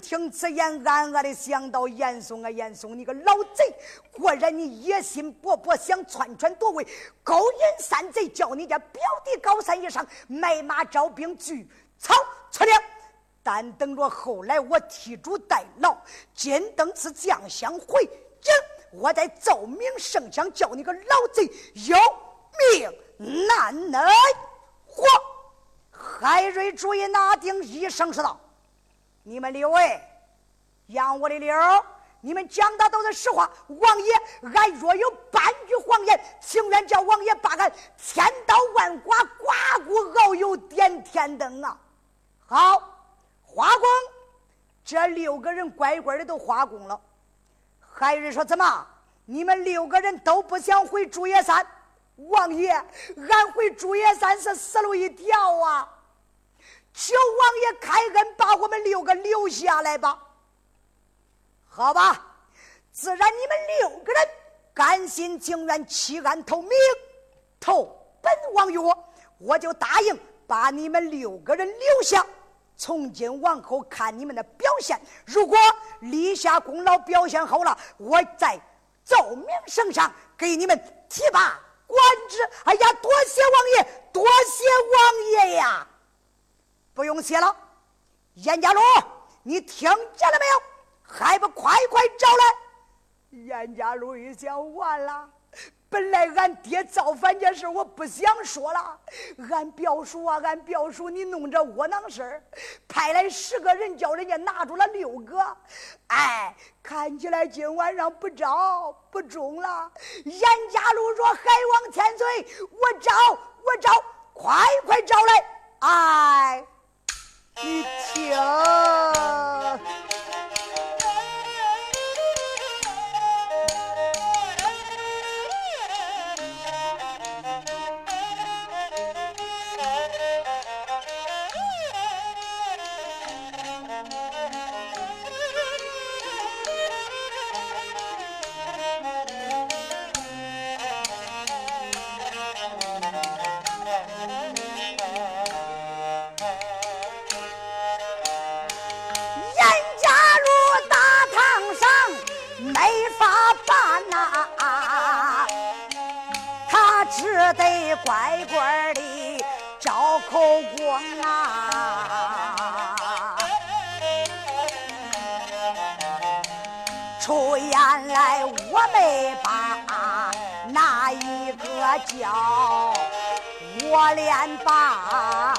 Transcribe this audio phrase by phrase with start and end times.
[0.00, 3.74] 听此言，暗暗的想到：严嵩啊，严嵩，你个老贼！
[4.12, 6.86] 果然你野心勃勃，想篡权夺位，
[7.22, 12.14] 勾引山贼，叫你家表弟高三以上买马招兵，聚草
[12.50, 12.82] 出粮。
[13.42, 15.96] 但等着后来我替主代劳，
[16.34, 18.10] 金灯刺将相回营，
[18.92, 21.44] 我再奏明圣上，叫你个老贼
[21.74, 21.96] 有
[22.78, 24.00] 命难耐
[24.86, 25.04] 活。
[25.90, 28.38] 海瑞主意拿定，一声说道
[29.28, 30.00] ：“你们六位，
[30.86, 31.54] 杨我的六，
[32.22, 33.50] 你们讲的都是实话。
[33.66, 34.14] 王爷，
[34.54, 41.78] 俺若有半句谎言，情愿叫王爷把俺千刀万剐，刮骨遨油，点天灯啊！”
[42.46, 42.82] 好，
[43.44, 43.82] 花工，
[44.82, 46.98] 这六个人乖乖的都花工了。
[47.80, 48.86] 还有人说：“怎么，
[49.26, 51.66] 你们六个人都不想回朱叶山？”
[52.16, 55.97] 王爷，俺回朱叶山是死路一条啊！
[57.00, 60.20] 求王爷开恩，把我们六个留下来吧。
[61.64, 62.26] 好吧，
[62.90, 64.28] 自然你们六个人
[64.74, 66.72] 甘心情愿弃暗投明，
[67.60, 67.84] 投
[68.20, 68.80] 本王约，
[69.38, 72.26] 我就答应把你们六个人留下。
[72.76, 75.56] 从今往后看你们的表现，如果
[76.00, 78.60] 立下功劳，表现好了，我再
[79.04, 80.76] 奏明圣上，给你们
[81.08, 81.60] 提拔。
[81.86, 85.86] 官职，哎呀，多谢王爷，多谢王爷呀！
[86.98, 87.56] 不用谢了，
[88.34, 88.80] 严家禄，
[89.44, 90.62] 你听见了没有？
[91.04, 92.44] 还不快快招来！
[93.30, 95.30] 严家禄一想，完了。
[95.88, 98.98] 本来俺爹造反这事我不想说了。
[99.48, 102.42] 俺表叔啊，俺表叔，你弄这窝囊事，
[102.88, 105.56] 派来十个人，叫人家拿住了六个。
[106.08, 106.52] 哎，
[106.82, 109.88] 看起来今晚上不招不中了。
[110.24, 113.12] 严家禄说：“海王千岁，我招，
[113.64, 113.92] 我招，
[114.34, 115.44] 快快招来！”
[115.80, 116.66] 哎，
[117.60, 117.82] 你
[118.14, 118.38] 听。
[153.38, 153.78] 他办
[154.10, 154.16] 呐，
[156.68, 157.22] 他只
[157.54, 159.44] 得乖乖的
[159.78, 163.36] 招口供啊！
[167.20, 169.78] 出言来我没把
[170.70, 171.68] 那一个
[172.06, 172.92] 叫？
[173.84, 175.54] 我连把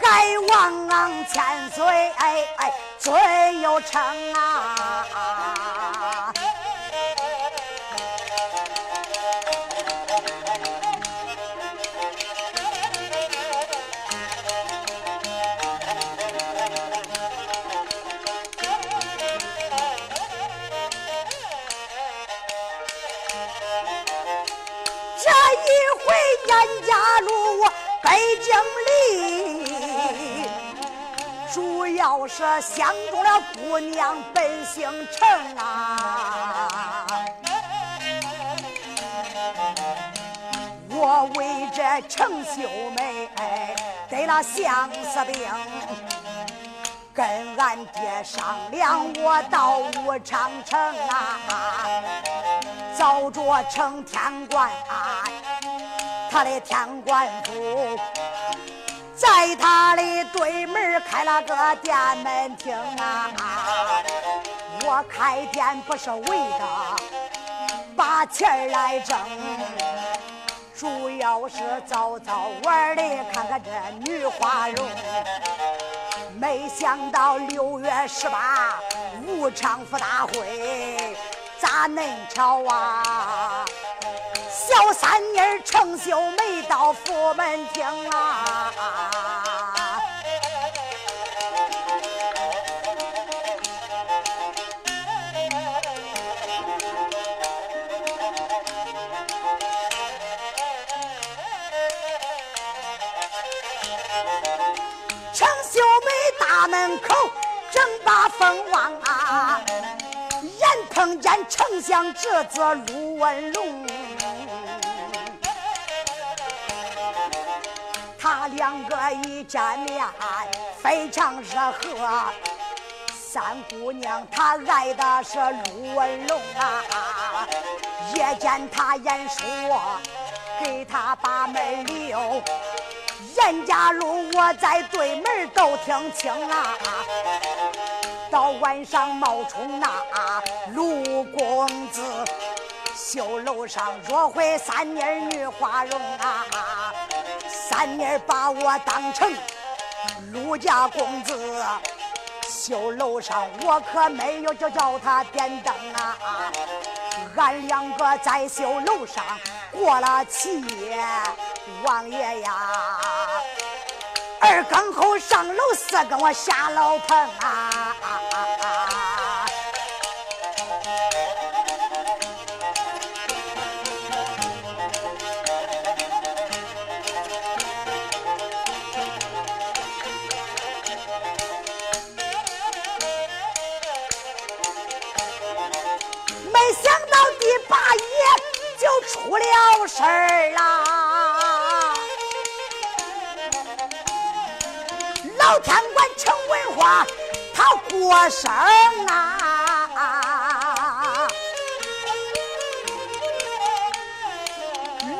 [0.00, 0.88] 海王
[1.26, 2.72] 千岁哎哎
[3.02, 3.12] 最
[3.60, 4.00] 有成
[4.34, 6.32] 啊！
[28.02, 28.52] 北京
[28.86, 29.71] 里，
[31.52, 37.06] 主要是相中了姑娘本姓陈啊。
[40.88, 42.62] 我为这程秀
[42.96, 43.28] 梅
[44.08, 45.46] 得了相思病，
[47.12, 47.24] 跟
[47.58, 51.38] 俺爹商量，我到武昌城啊，
[52.96, 54.70] 找着程天官。
[56.30, 57.52] 他的天官府，
[59.14, 60.02] 在他的
[60.32, 63.30] 对门开了个店门厅啊！
[64.84, 66.96] 我开店不是为了
[67.96, 69.18] 把钱来挣，
[70.74, 73.02] 主要是早早玩的
[73.32, 73.70] 看看这
[74.00, 74.88] 女花容。
[76.38, 78.80] 没想到六月十八
[79.26, 81.16] 武昌府大会，
[81.60, 83.64] 咋恁巧啊？
[84.64, 90.00] 小三妮儿程秀梅到府门厅啊，
[105.34, 107.14] 程秀梅大门口
[107.72, 109.60] 正把风望啊，
[110.42, 113.61] 眼碰见丞相侄子陆文龙。
[118.32, 120.02] 他两个一见面，
[120.82, 122.24] 非常热和。
[123.12, 127.46] 三姑娘她爱的是陆文龙啊，
[128.14, 129.46] 夜间她言说
[130.64, 132.42] 给他把门留，
[133.36, 136.74] 严家路我在对门都听清啊。
[138.30, 139.90] 到晚上冒充那
[140.70, 142.02] 陆公子，
[142.96, 146.46] 绣楼上若会三妮女花容啊，
[147.72, 149.34] 三妮把我当成
[150.30, 151.64] 陆家公子。
[152.46, 156.16] 绣楼上，我可没有就叫他点灯啊！
[157.34, 159.24] 俺两个在绣楼上
[159.72, 161.02] 过了七夜，
[161.82, 162.52] 王爷呀，
[164.38, 167.81] 二更后上楼，四更我下楼棚啊！
[189.94, 191.92] 事儿啦！
[195.38, 197.06] 老天官程文花
[197.54, 198.50] 他过生
[199.06, 199.28] 啊，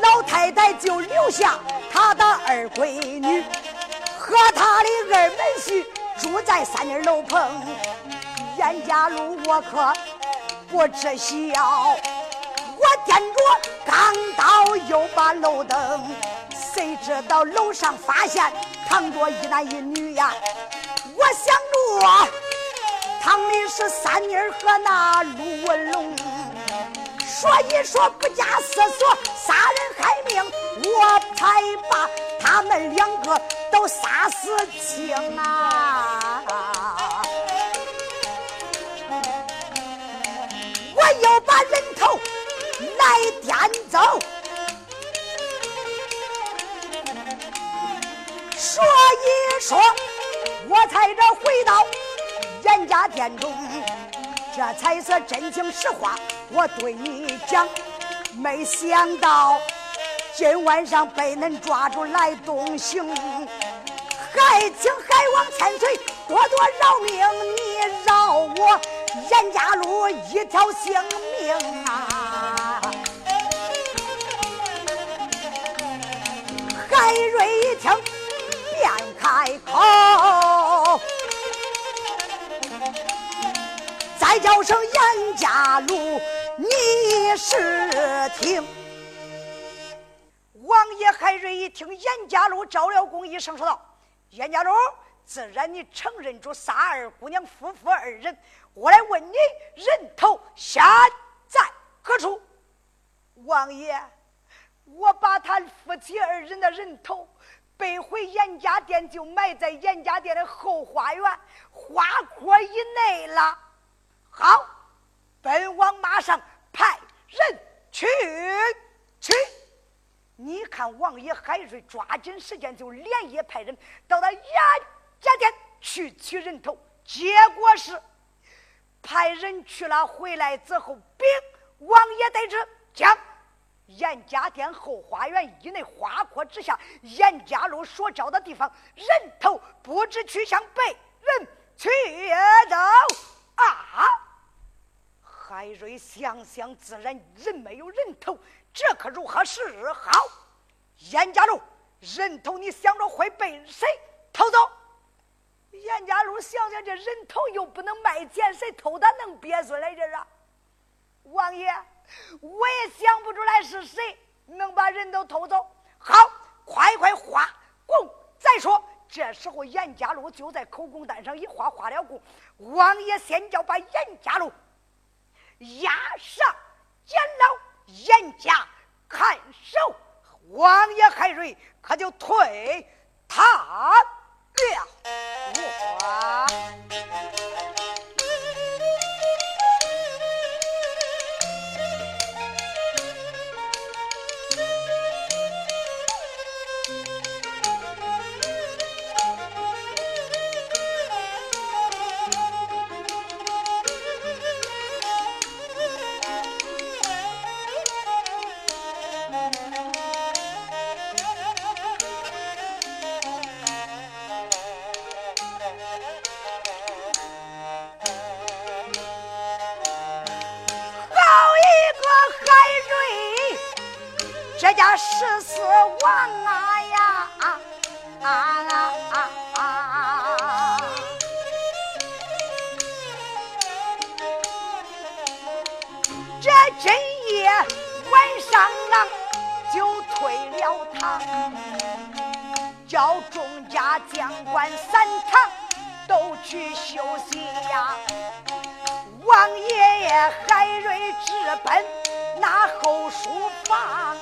[0.01, 1.59] 老太太就留下
[1.93, 3.45] 她的二闺女
[4.19, 5.85] 和她的二门婿
[6.19, 7.61] 住在三间楼棚。
[8.57, 9.93] 严家路我可
[10.71, 11.95] 不知晓。
[13.07, 13.39] 见着
[13.85, 16.17] 钢刀又把楼灯，
[16.75, 18.53] 谁知道楼上发现
[18.89, 20.33] 躺着一男一女呀？
[21.17, 22.29] 我想着
[23.23, 26.17] 躺的是三妮和那陆文龙，
[27.21, 29.17] 说一说不假思索，
[29.47, 30.45] 杀人害命，
[30.85, 32.09] 我才把
[32.41, 33.41] 他们两个
[33.71, 36.43] 都杀死清啊！
[40.95, 41.92] 我要把人。
[43.03, 43.57] 来颠
[43.91, 43.99] 走，
[48.57, 49.77] 说一说，
[50.69, 51.85] 我才这回到
[52.63, 53.53] 严家店中，
[54.57, 56.15] 这才是真情实话。
[56.53, 57.69] 我对你讲，
[58.37, 59.61] 没想到
[60.37, 63.05] 今晚上被恁抓住来东行，
[64.33, 65.97] 还请海王千岁
[66.29, 67.19] 多多饶命，
[67.57, 67.61] 你
[68.07, 68.81] 饶我
[69.29, 70.95] 严家路一条性
[71.41, 72.22] 命啊！
[76.95, 77.91] 海瑞一听，
[78.71, 81.01] 便开口，
[84.21, 86.21] 再叫声严家路，
[86.59, 88.63] 你是听。
[90.65, 93.81] 王爷海瑞一听严家路招了工一声说道
[94.29, 94.71] ：“严家路，
[95.25, 98.37] 自然你承认住仨二姑娘夫妇二人，
[98.75, 99.37] 我来问你，
[99.77, 100.83] 人头现
[101.49, 101.59] 在
[102.03, 102.39] 何处？”
[103.47, 103.99] 王爷。
[104.95, 107.29] 我把他夫妻二人的人头
[107.77, 111.41] 背回严家店，就埋在严家店的后花园
[111.71, 113.59] 花坡以内了。
[114.31, 114.67] 好，
[115.41, 116.41] 本王马上
[116.73, 116.99] 派
[117.29, 117.59] 人
[117.91, 118.07] 去
[119.21, 119.33] 去。
[120.37, 123.77] 你看，王爷海瑞抓紧时间就连夜派人
[124.09, 124.43] 到了严
[125.21, 128.01] 家店去取人头，结果是
[129.03, 131.27] 派人去了，回来之后禀
[131.79, 133.17] 王爷得知将。
[133.87, 139.07] 严家店后花园以内花坡之下，严家路所招的地方，人
[139.39, 141.89] 头不知去向，被人取
[142.71, 142.77] 走
[143.57, 144.09] 啊！
[145.21, 148.39] 海瑞想想，自然人没有人头，
[148.73, 150.11] 这可如何是好？
[151.11, 151.61] 严家路
[152.01, 153.87] 人头，你想着会被谁
[154.33, 154.59] 偷走？
[155.73, 160.27] 严家路想想，这人头又不能卖钱，谁偷他能憋出来这啊？
[161.25, 161.71] 王爷。
[162.41, 165.67] 我也想不出来是谁能把人都偷走。
[165.99, 166.15] 好，
[166.65, 167.49] 快快画
[167.87, 168.83] 供再说。
[169.09, 172.19] 这时候，严家禄就在口供单上一画，画了供。
[172.57, 173.89] 王爷先叫把严
[174.23, 174.51] 家禄
[175.83, 176.57] 押上
[177.05, 177.45] 监牢，
[177.89, 178.67] 严家
[179.09, 179.79] 看守。
[180.49, 182.89] 王爷海瑞可就退
[183.29, 183.95] 堂了。
[224.75, 226.13] 家十四王
[226.45, 227.61] 啊呀啊
[228.23, 228.27] 啊
[229.13, 230.81] 啊啊！
[236.41, 236.51] 这
[236.81, 236.95] 真
[237.31, 237.51] 夜
[238.11, 238.15] 晚
[238.51, 239.07] 上啊，
[239.73, 241.21] 就退了堂，
[242.89, 245.51] 叫众家将官散堂，
[246.09, 247.95] 都去休息呀。
[249.25, 251.33] 王爷爷海瑞直
[251.65, 251.85] 奔
[252.43, 253.31] 那后书
[253.69, 254.17] 房，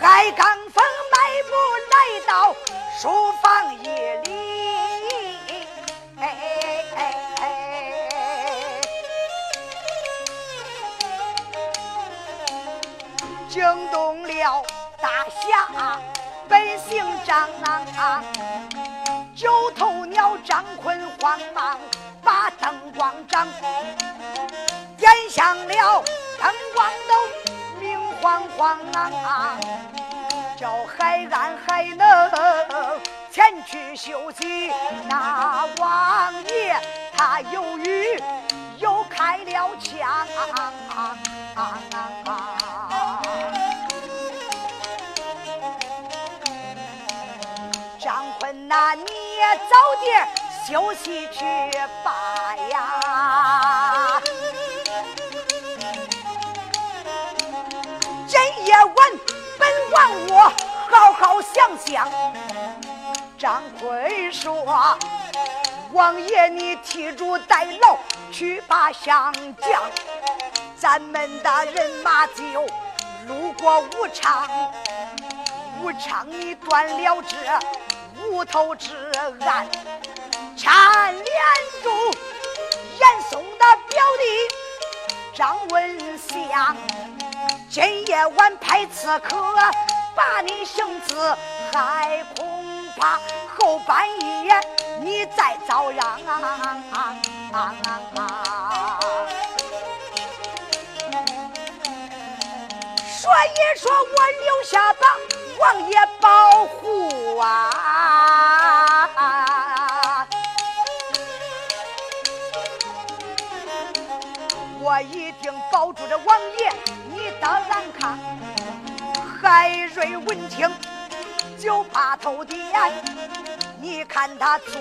[0.00, 1.16] 海刚峰迈
[1.48, 1.50] 步
[1.90, 1.94] 来
[2.28, 2.54] 到
[2.96, 3.02] 书
[3.42, 3.86] 房一
[4.22, 4.28] 里，
[13.48, 13.58] 惊
[13.90, 14.62] 动了。
[15.02, 15.66] 大侠
[16.48, 17.48] 本姓张，
[19.38, 21.78] 九头鸟张坤慌忙
[22.24, 23.46] 把灯光掌，
[24.96, 26.02] 点响了
[26.40, 29.56] 灯光都明晃晃啊！
[30.56, 32.28] 叫海安还能
[33.30, 34.72] 前去休息，
[35.08, 36.76] 那王爷
[37.16, 38.20] 他犹豫
[38.78, 40.26] 又开了枪。
[48.00, 49.04] 张坤那你
[49.38, 50.28] 也早点
[50.66, 51.44] 休息去
[52.02, 54.20] 吧呀！
[58.26, 58.94] 今夜晚
[59.56, 60.52] 本王我
[60.90, 62.10] 好好想想。
[63.38, 64.98] 张坤说
[65.94, 67.96] ：“王爷你替主代劳
[68.32, 69.82] 去把降将，
[70.76, 72.42] 咱们的人马就
[73.28, 74.48] 路过武昌，
[75.80, 77.36] 武昌你断了这。”
[78.24, 78.94] 无头之
[79.40, 79.68] 案，
[80.56, 80.70] 牵
[81.12, 81.24] 连
[81.82, 81.90] 住
[82.98, 84.22] 严嵩的表弟
[85.34, 86.76] 张文祥。
[87.70, 89.54] 今夜晚派刺客
[90.14, 91.36] 把你绳子，
[91.72, 93.20] 还恐怕
[93.56, 94.08] 后半
[94.44, 94.60] 夜
[95.00, 96.18] 你再遭殃。
[103.20, 105.06] 所以说我留下吧。
[105.58, 108.98] 王爷保护啊！
[114.80, 116.72] 我一定保住这王爷
[117.12, 118.18] 你的安康。
[119.40, 120.72] 海瑞闻听
[121.58, 122.58] 就怕头点，
[123.80, 124.74] 你看他坐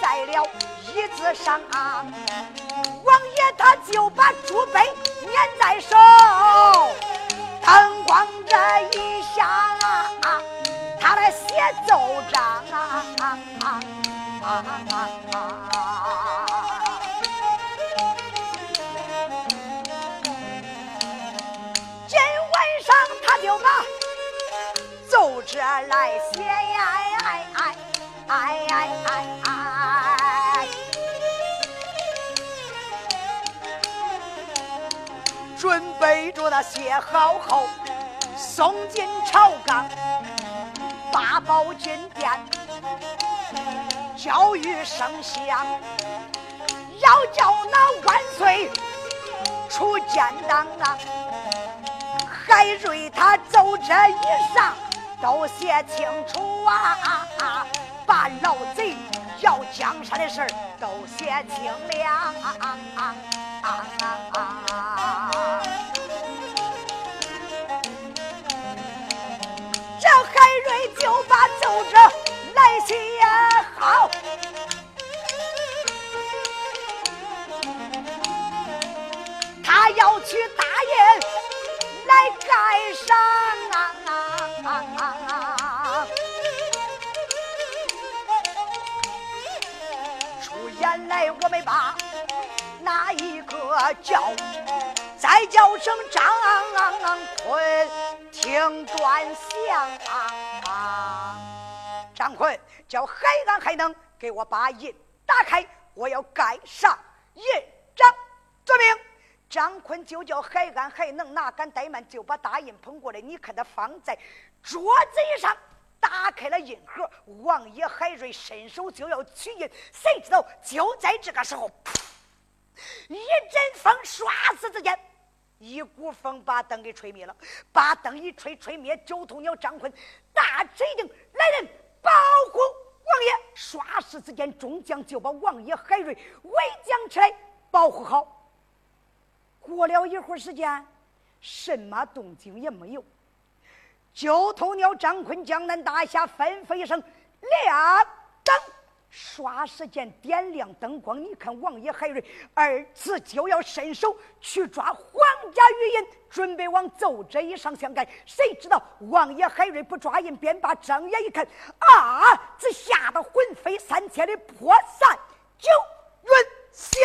[0.00, 0.46] 在了
[0.94, 4.80] 椅子上，王爷他就把朱杯
[5.22, 5.96] 捻在手。
[7.64, 8.56] 灯光这
[8.98, 10.42] 一下啊，
[11.00, 11.46] 他来写
[11.86, 11.98] 奏
[12.30, 13.04] 章啊。
[22.08, 23.64] 今晚上他就把
[25.08, 26.82] 奏折来写呀。
[36.02, 37.68] 背着那写好后，
[38.36, 39.88] 送进朝纲，
[41.12, 42.28] 八宝金殿，
[44.16, 45.64] 教育圣相，
[46.98, 48.68] 要叫那万岁
[49.70, 50.98] 出奸党啊！
[52.48, 54.74] 海瑞他走这一上
[55.22, 57.64] 都写清楚啊，
[58.04, 58.96] 把老贼
[59.40, 60.48] 要江山的事儿
[60.80, 62.34] 都写清了。
[63.62, 63.66] 啊
[70.00, 70.32] 这海
[70.66, 71.96] 瑞就把奏折
[72.54, 72.90] 来写
[73.78, 74.10] 好，
[79.64, 80.94] 他要去大营
[82.06, 83.16] 来盖上
[83.72, 84.68] 啊！
[90.42, 91.94] 出言来，我们把。
[92.82, 94.32] 哪一个叫？
[95.16, 96.24] 再叫声张
[97.44, 97.88] 坤，
[98.32, 99.88] 听端详。
[102.12, 102.58] 张坤
[102.88, 103.14] 叫海
[103.46, 104.92] 安还能给我把印
[105.24, 106.98] 打开，我要盖上
[107.34, 107.44] 印
[107.94, 108.12] 章。
[108.64, 108.96] 遵命。
[109.48, 113.20] 张坤就叫海安还能哪敢怠慢，就把大印捧过来。
[113.20, 114.18] 你看他放在
[114.62, 115.56] 桌子上，
[116.00, 117.08] 打开了印盒。
[117.44, 121.70] 王爷海瑞伸手就要取印，谁知道就在这个时候，
[123.08, 124.98] 一阵风，唰死之间，
[125.58, 127.36] 一股风把灯给吹灭了。
[127.72, 129.92] 把灯一吹，吹灭九头鸟张坤，
[130.32, 131.68] 大指令来人
[132.00, 132.10] 保
[132.52, 136.52] 护王爷，刷时之间，众将就把王爷海瑞围
[136.84, 137.32] 将起来，
[137.70, 138.50] 保护好。
[139.60, 140.86] 过了一会儿时间，
[141.40, 143.04] 什么动静也没有。
[144.12, 147.02] 九头鸟张坤江南大侠吩咐一声
[147.40, 148.06] ：“亮
[148.44, 148.54] 灯！”
[149.14, 158.08] 刷时间点亮灯光，你看王爷海瑞二次就要伸手去抓皇家玉印，准备往奏折衣上相盖。
[158.24, 161.46] 谁知道王爷海瑞不抓印，便把睁眼一看，
[161.80, 162.56] 啊！
[162.58, 165.18] 这吓得魂飞三千的破散
[165.58, 165.68] 九
[166.22, 166.30] 云
[166.72, 166.96] 霄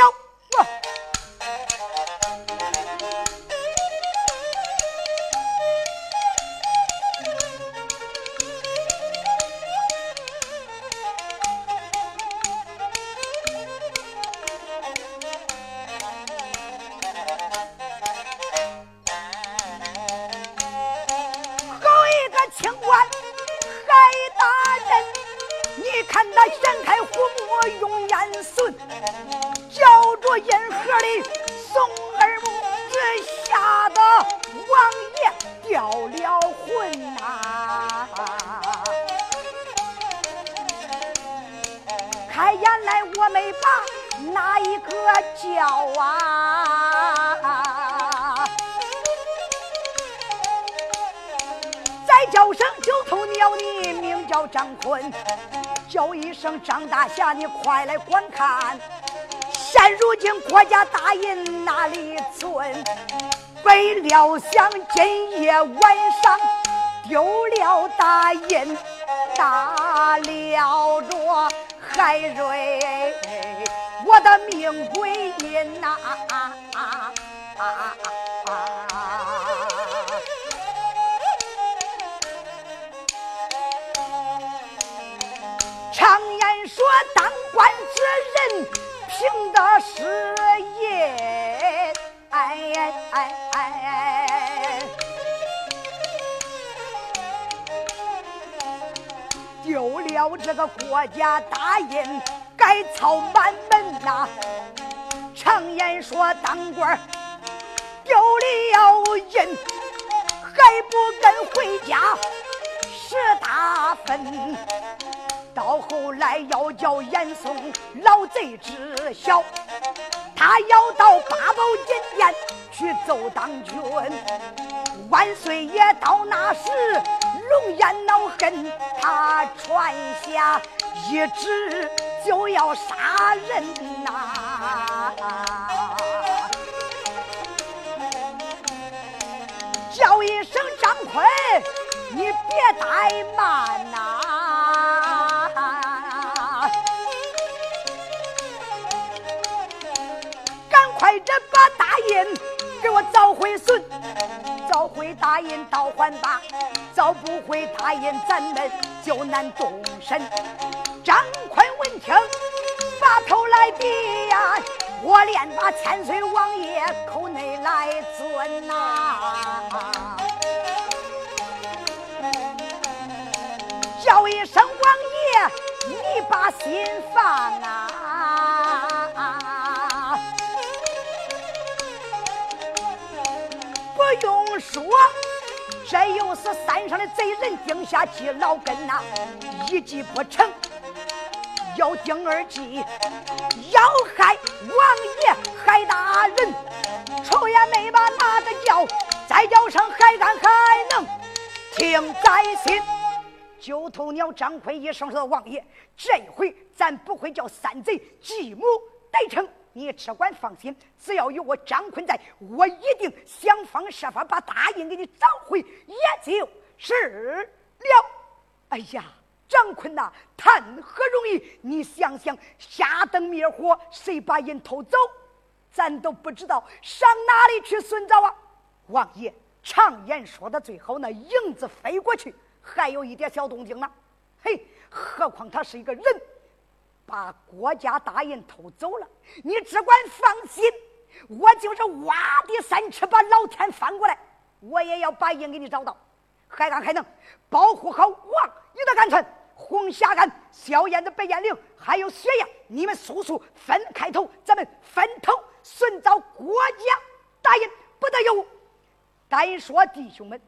[42.48, 43.68] 来原来我没把
[44.32, 44.90] 哪一个
[45.36, 45.66] 叫
[46.02, 47.46] 啊？
[52.08, 55.12] 再叫声九头鸟，你名叫张坤；
[55.90, 58.80] 叫一声张大侠，你快来观看。
[59.52, 62.82] 现如今国家大印哪里存？
[63.64, 66.40] 为料想今夜晚上
[67.10, 68.78] 丢了大印，
[69.36, 71.50] 大了着。
[71.98, 73.14] 海瑞，
[74.06, 75.98] 我的命归阴呐！
[76.04, 76.18] 啊！
[76.30, 77.64] 啊啊啊啊
[78.46, 78.88] 啊啊
[86.68, 86.84] 说
[87.16, 88.02] 当官之
[88.36, 88.68] 人
[89.08, 89.18] 凭
[89.54, 90.04] 的是
[90.82, 90.86] 印，
[92.30, 92.38] 哎
[93.12, 93.16] 哎
[93.52, 94.27] 哎！
[99.78, 102.04] 丢了这个国家大印，
[102.58, 104.28] 改操满门呐。
[105.36, 107.00] 常言说当官
[108.04, 109.56] 丢了印，
[110.42, 112.18] 还不跟回家
[112.92, 114.58] 十大分。
[115.54, 119.44] 到后来要叫严嵩老贼知晓，
[120.36, 122.34] 他要到八宝金殿
[122.72, 123.80] 去奏当君。
[125.12, 126.62] 万岁爷到那时
[127.50, 130.62] 龙颜恼恨，他传下
[131.10, 131.90] 一旨
[132.26, 133.64] 就要杀人
[134.04, 135.14] 呐，
[139.94, 141.26] 叫一声张坤，
[142.12, 142.34] 你别
[142.80, 144.22] 怠慢呐。
[150.70, 152.38] 赶快着把大印
[152.82, 153.82] 给我找回孙，
[154.70, 156.42] 早回答应倒还罢，
[156.94, 158.72] 早不回答应咱们
[159.04, 160.22] 就难动身。
[161.04, 161.18] 张
[161.50, 162.14] 坤闻听，
[163.00, 164.58] 把头来低呀，
[165.02, 169.16] 我连把千岁王爷口内来尊呐，
[174.04, 174.96] 叫一声王
[175.34, 177.24] 爷，你把心放
[177.62, 177.87] 啊。
[184.08, 184.82] 不用说，
[185.86, 189.02] 这又是山上的贼人定下计老根呐，
[189.70, 190.50] 一计不成，
[191.76, 192.78] 要定二计，
[193.70, 193.82] 要
[194.16, 194.80] 害王
[195.22, 196.54] 爷海大人，
[197.26, 198.88] 仇也没把哪个叫，
[199.28, 201.06] 再叫声海干还能
[201.76, 202.82] 听在心。
[203.60, 205.62] 九头鸟张坤一声说：“王爷，
[205.98, 208.64] 这回咱不会叫三贼继母
[209.12, 209.46] 得逞。”
[209.78, 218.06] 你只管放心，只要有我张坤在，我一定想方设法把大印给你找回，也就是了。
[218.70, 219.04] 哎呀，
[219.48, 221.60] 张坤呐，谈何容易？
[221.62, 224.98] 你想想，下灯灭火，谁把印偷走？
[225.72, 228.34] 咱都不知道上哪里去寻找啊！
[228.88, 233.88] 王爷，常言说的最好，那影子飞过去，还有一点小动静呢。
[234.42, 236.04] 嘿，何况他是一个人。
[237.08, 239.08] 把国家大印偷走了，
[239.44, 240.64] 你只管放心，
[241.30, 242.16] 我就是挖
[242.46, 244.20] 地三尺把老天翻过来，
[244.60, 245.98] 我也要把印给你找到。
[246.50, 247.04] 还敢还能
[247.50, 249.26] 保护好王爷的安全。
[249.56, 257.00] 红霞庵、萧燕的白燕玲，还有雪雁，你们速速分开头，咱们分头寻找国家
[257.42, 258.46] 大印，不得有误。
[259.28, 260.40] 单说弟兄们，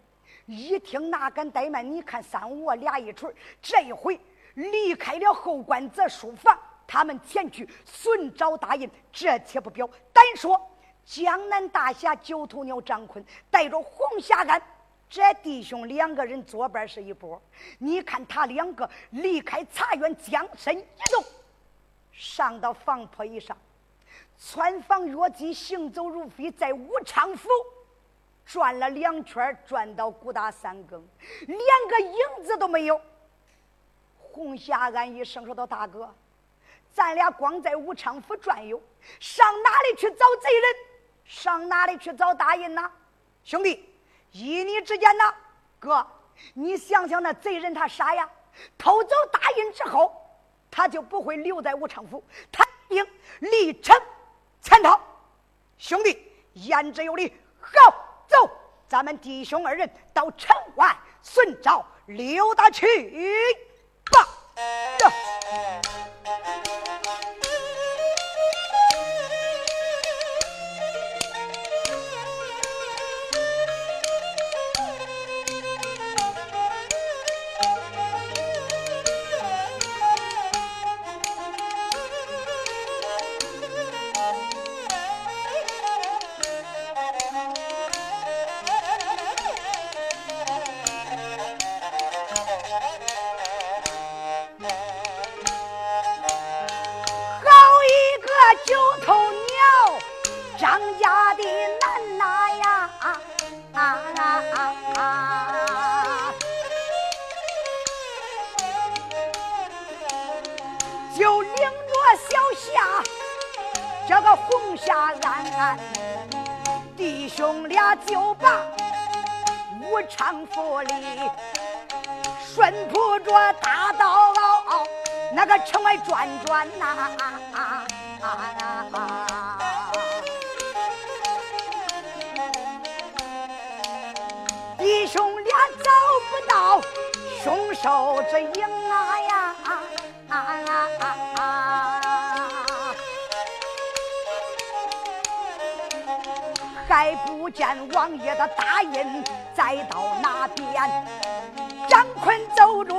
[0.46, 1.90] 一听哪敢怠慢？
[1.90, 4.20] 你看三五我俩一锤，这一回。
[4.60, 8.90] 离开了后官泽书房，他们前去寻找大印。
[9.12, 10.60] 这且不表，单说
[11.06, 14.62] 江南大侠九头鸟张坤带着红霞庵
[15.10, 17.42] 这弟兄两个人作伴是一波。
[17.78, 21.24] 你看他两个离开茶园，将身一动，
[22.12, 23.58] 上到房坡以上，
[24.38, 27.48] 穿房越脊，行走如飞，在武昌府。
[28.46, 31.08] 转了两圈，转到古大三更，
[31.46, 33.00] 连个影子都没有。
[34.40, 36.10] 红霞安一声说道：“大哥，
[36.94, 38.82] 咱俩光在武昌府转悠，
[39.20, 40.76] 上哪里去找贼人？
[41.26, 42.90] 上哪里去找大印呢？
[43.44, 43.94] 兄弟，
[44.32, 45.26] 依你之见呢？
[45.78, 46.08] 哥，
[46.54, 48.30] 你想想那贼人他傻呀，
[48.78, 50.16] 偷走大印之后，
[50.72, 53.06] 他就不会留在武昌府，他应
[53.40, 53.94] 立城
[54.62, 54.98] 潜逃。
[55.78, 58.50] 兄弟，言之有理，好。”走，
[58.88, 62.88] 咱们弟兄二人到城外寻找刘大去
[64.12, 64.20] 爸
[65.02, 65.12] 呀！
[125.66, 127.08] 城外转转呐，
[134.78, 135.92] 弟兄俩找
[136.30, 136.82] 不到
[137.44, 139.56] 凶手之影啊呀。
[146.88, 149.24] 还不见王爷的大印，
[149.56, 151.06] 再到哪边，
[151.88, 152.94] 张坤走着，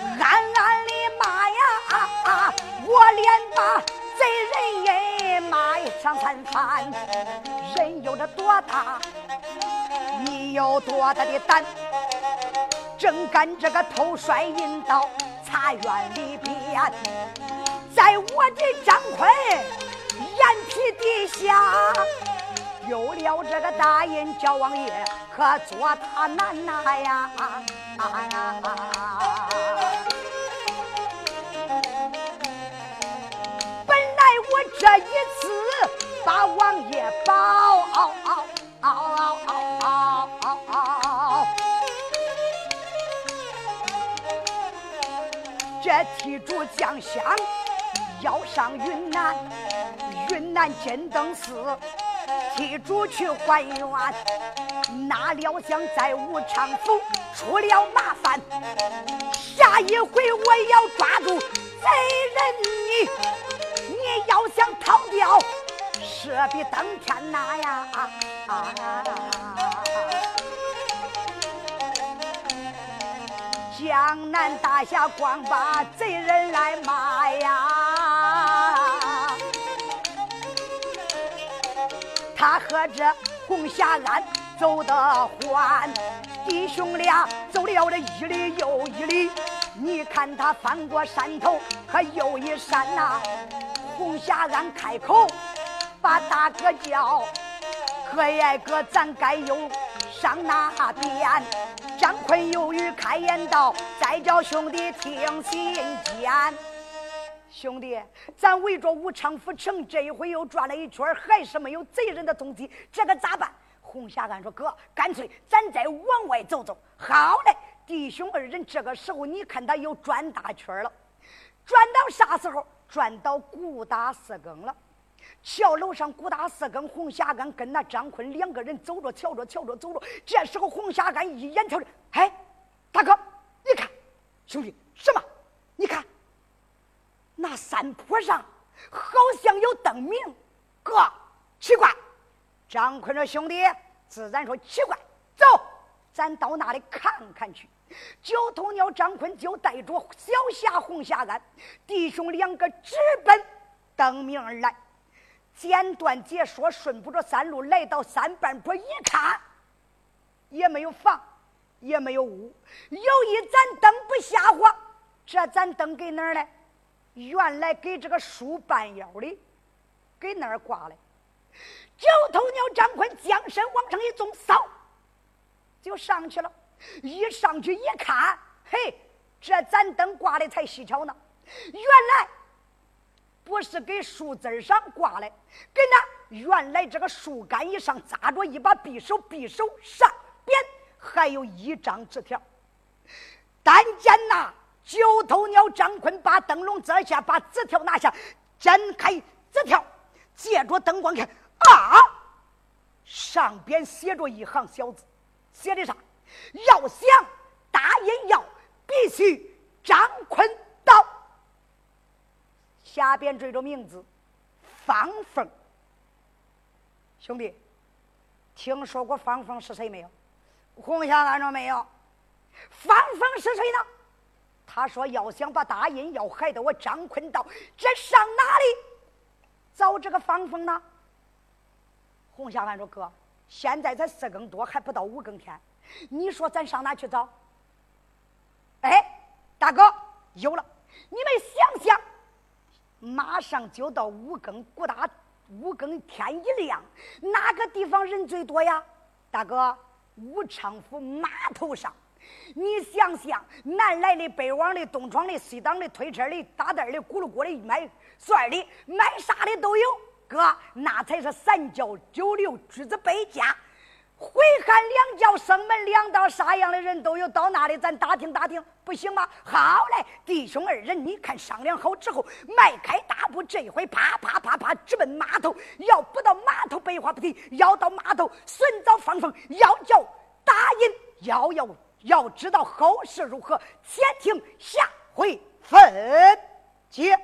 [0.00, 3.80] 暗暗的骂呀，我连把
[4.16, 4.20] 贼
[4.52, 6.90] 人也骂上三番。
[7.76, 9.00] 人有着多大，
[10.24, 11.64] 你有多大的胆？
[12.98, 15.08] 正干这个偷帅引到
[15.44, 16.92] 茶园里边，
[17.94, 19.30] 在我的张坤。
[20.18, 21.72] 眼皮底下
[22.88, 27.30] 有了这个大印，叫王爷可做他难呐呀！
[27.36, 27.62] 啊
[27.98, 29.87] 啊啊
[34.78, 35.48] 这一次
[36.24, 37.84] 把王爷保，
[45.82, 47.22] 这提主将相
[48.22, 49.34] 要上云南。
[50.30, 51.76] 云南金灯寺
[52.56, 53.80] 替主去还愿，
[55.08, 57.00] 哪料想在武昌府
[57.34, 58.40] 出了麻烦。
[59.34, 61.88] 下一回我要抓住贼
[62.36, 63.08] 人，你
[65.28, 65.46] 逃掉，
[66.02, 67.86] 势比登天难呀！
[73.78, 77.68] 江南大侠光把贼人来骂呀！
[82.34, 83.04] 他和这
[83.46, 84.24] 红霞庵
[84.58, 85.92] 走得欢，
[86.46, 89.30] 弟兄俩走了这一里又一里。
[89.74, 93.20] 你看他翻过山头和又一山呐。
[93.98, 95.26] 红霞庵开口
[96.00, 97.24] 把大哥叫，
[98.14, 99.68] 哥呀哥，咱该又
[100.12, 101.42] 上哪边？
[101.98, 106.54] 张坤犹豫开言道：“再叫兄弟听心间。”
[107.50, 108.00] 兄弟，
[108.36, 113.52] 咱围着武昌府城，这一回又转了一圈，还是没有贼人的踪迹，这可咋办？
[113.82, 120.92] 红霞俺说：“哥，干脆咱再往外走走。”好嘞，弟兄二人这个时候，你看他又转大圈了，
[121.66, 122.64] 转到啥时候？
[122.88, 124.74] 转到顾大四更了。
[125.42, 130.02] 桥楼上，顾大四更，红霞干跟那张坤两个人走着，瞧着，瞧着，走着。
[130.24, 132.32] 这时候，红霞干一眼瞧着，哎，
[132.90, 133.16] 大哥，
[133.64, 133.88] 你看，
[134.46, 135.22] 兄弟，什么？
[135.76, 136.04] 你看。
[137.40, 138.44] 那山坡上
[138.90, 140.18] 好像有灯明，
[140.82, 141.08] 哥，
[141.60, 141.88] 奇怪。
[142.68, 143.62] 张坤说：“兄弟，
[144.08, 144.98] 自然说奇怪。
[145.36, 145.46] 走，
[146.12, 147.68] 咱到那里看看去。
[148.22, 151.40] 九头鸟张坤就带着小霞、红霞安
[151.86, 153.44] 弟兄两个直奔
[153.96, 154.74] 登明而来。
[155.54, 159.40] 简短解说，顺不着山路来到山半坡，一看
[160.50, 161.20] 也没有房，
[161.80, 162.54] 也没有屋，
[162.90, 164.72] 有一盏灯不瞎火。
[165.26, 166.46] 这盏灯给哪儿呢？
[167.14, 169.40] 原来给这个树半腰里，
[170.20, 170.94] 给那儿挂了。
[171.96, 174.64] 九头鸟张坤将身往上一纵，扫
[175.82, 176.52] 就上去了。
[177.02, 178.38] 一上去一看，
[178.70, 178.98] 嘿，
[179.40, 181.16] 这盏灯挂的才蹊跷呢。
[181.72, 182.28] 原来
[183.44, 185.28] 不是给树枝上挂的，
[185.72, 190.10] 给那原来这个树干以上扎着一把匕首，匕首上
[190.44, 190.58] 边
[190.98, 192.40] 还有一张纸条。
[193.62, 194.52] 但见那
[194.84, 198.14] 九头鸟张坤把灯笼摘下，把纸条拿下，
[198.58, 199.12] 展开
[199.52, 199.84] 纸条，
[200.34, 201.28] 借着灯光看。
[201.58, 201.98] 啊！
[203.04, 205.02] 上边写着一行小字，
[205.52, 205.96] 写的啥？
[206.66, 207.08] 要想
[207.70, 208.44] 打阴药，
[208.86, 210.48] 必须张坤
[210.84, 211.06] 到。
[212.84, 214.04] 下边缀着名字
[214.84, 215.48] 方凤。
[217.20, 217.54] 兄弟，
[218.54, 220.10] 听说过方凤是谁没有？
[220.76, 221.86] 红霞拦着没有？
[222.70, 223.86] 方凤是谁呢？
[224.66, 227.44] 他说要想把大阴药害得我张坤到，
[227.76, 228.64] 这上哪里
[229.74, 230.82] 找这个方凤呢？
[232.32, 233.10] 红霞拦着：“哥，
[233.48, 235.58] 现在才四更多，还不到五更天，
[236.08, 237.28] 你说咱上哪去找？”
[238.82, 239.04] 哎，
[239.58, 239.92] 大哥，
[240.34, 240.64] 有了！
[241.08, 242.00] 你们想想，
[243.00, 245.08] 马上就到五更，不大
[245.48, 246.80] 五更天一亮，
[247.20, 248.82] 哪个地方人最多呀？
[249.30, 249.76] 大哥，
[250.16, 251.92] 武昌府码头上，
[252.54, 259.84] 你想想，南来的、北往的、东闯的、西挡的、推车的、打袋的、咕噜咕的、卖蒜的、卖啥的都有。
[260.28, 263.56] 哥，那才是三教九流，诸子百家，
[264.18, 267.28] 回汉两教，生门两道，啥样的人都有。
[267.28, 269.28] 到那里咱打听打听，不行吗？
[269.44, 272.26] 好嘞，弟兄二人，你看商量好之后，
[272.56, 275.54] 迈开大步，这回啪啪啪啪直奔码头。
[275.78, 280.04] 要不到码头，白话不提；要到码头，寻找方凤，要叫
[280.44, 281.68] 答应，要要
[282.02, 285.78] 要知道后事如何，且听下回分
[286.90, 287.16] 解。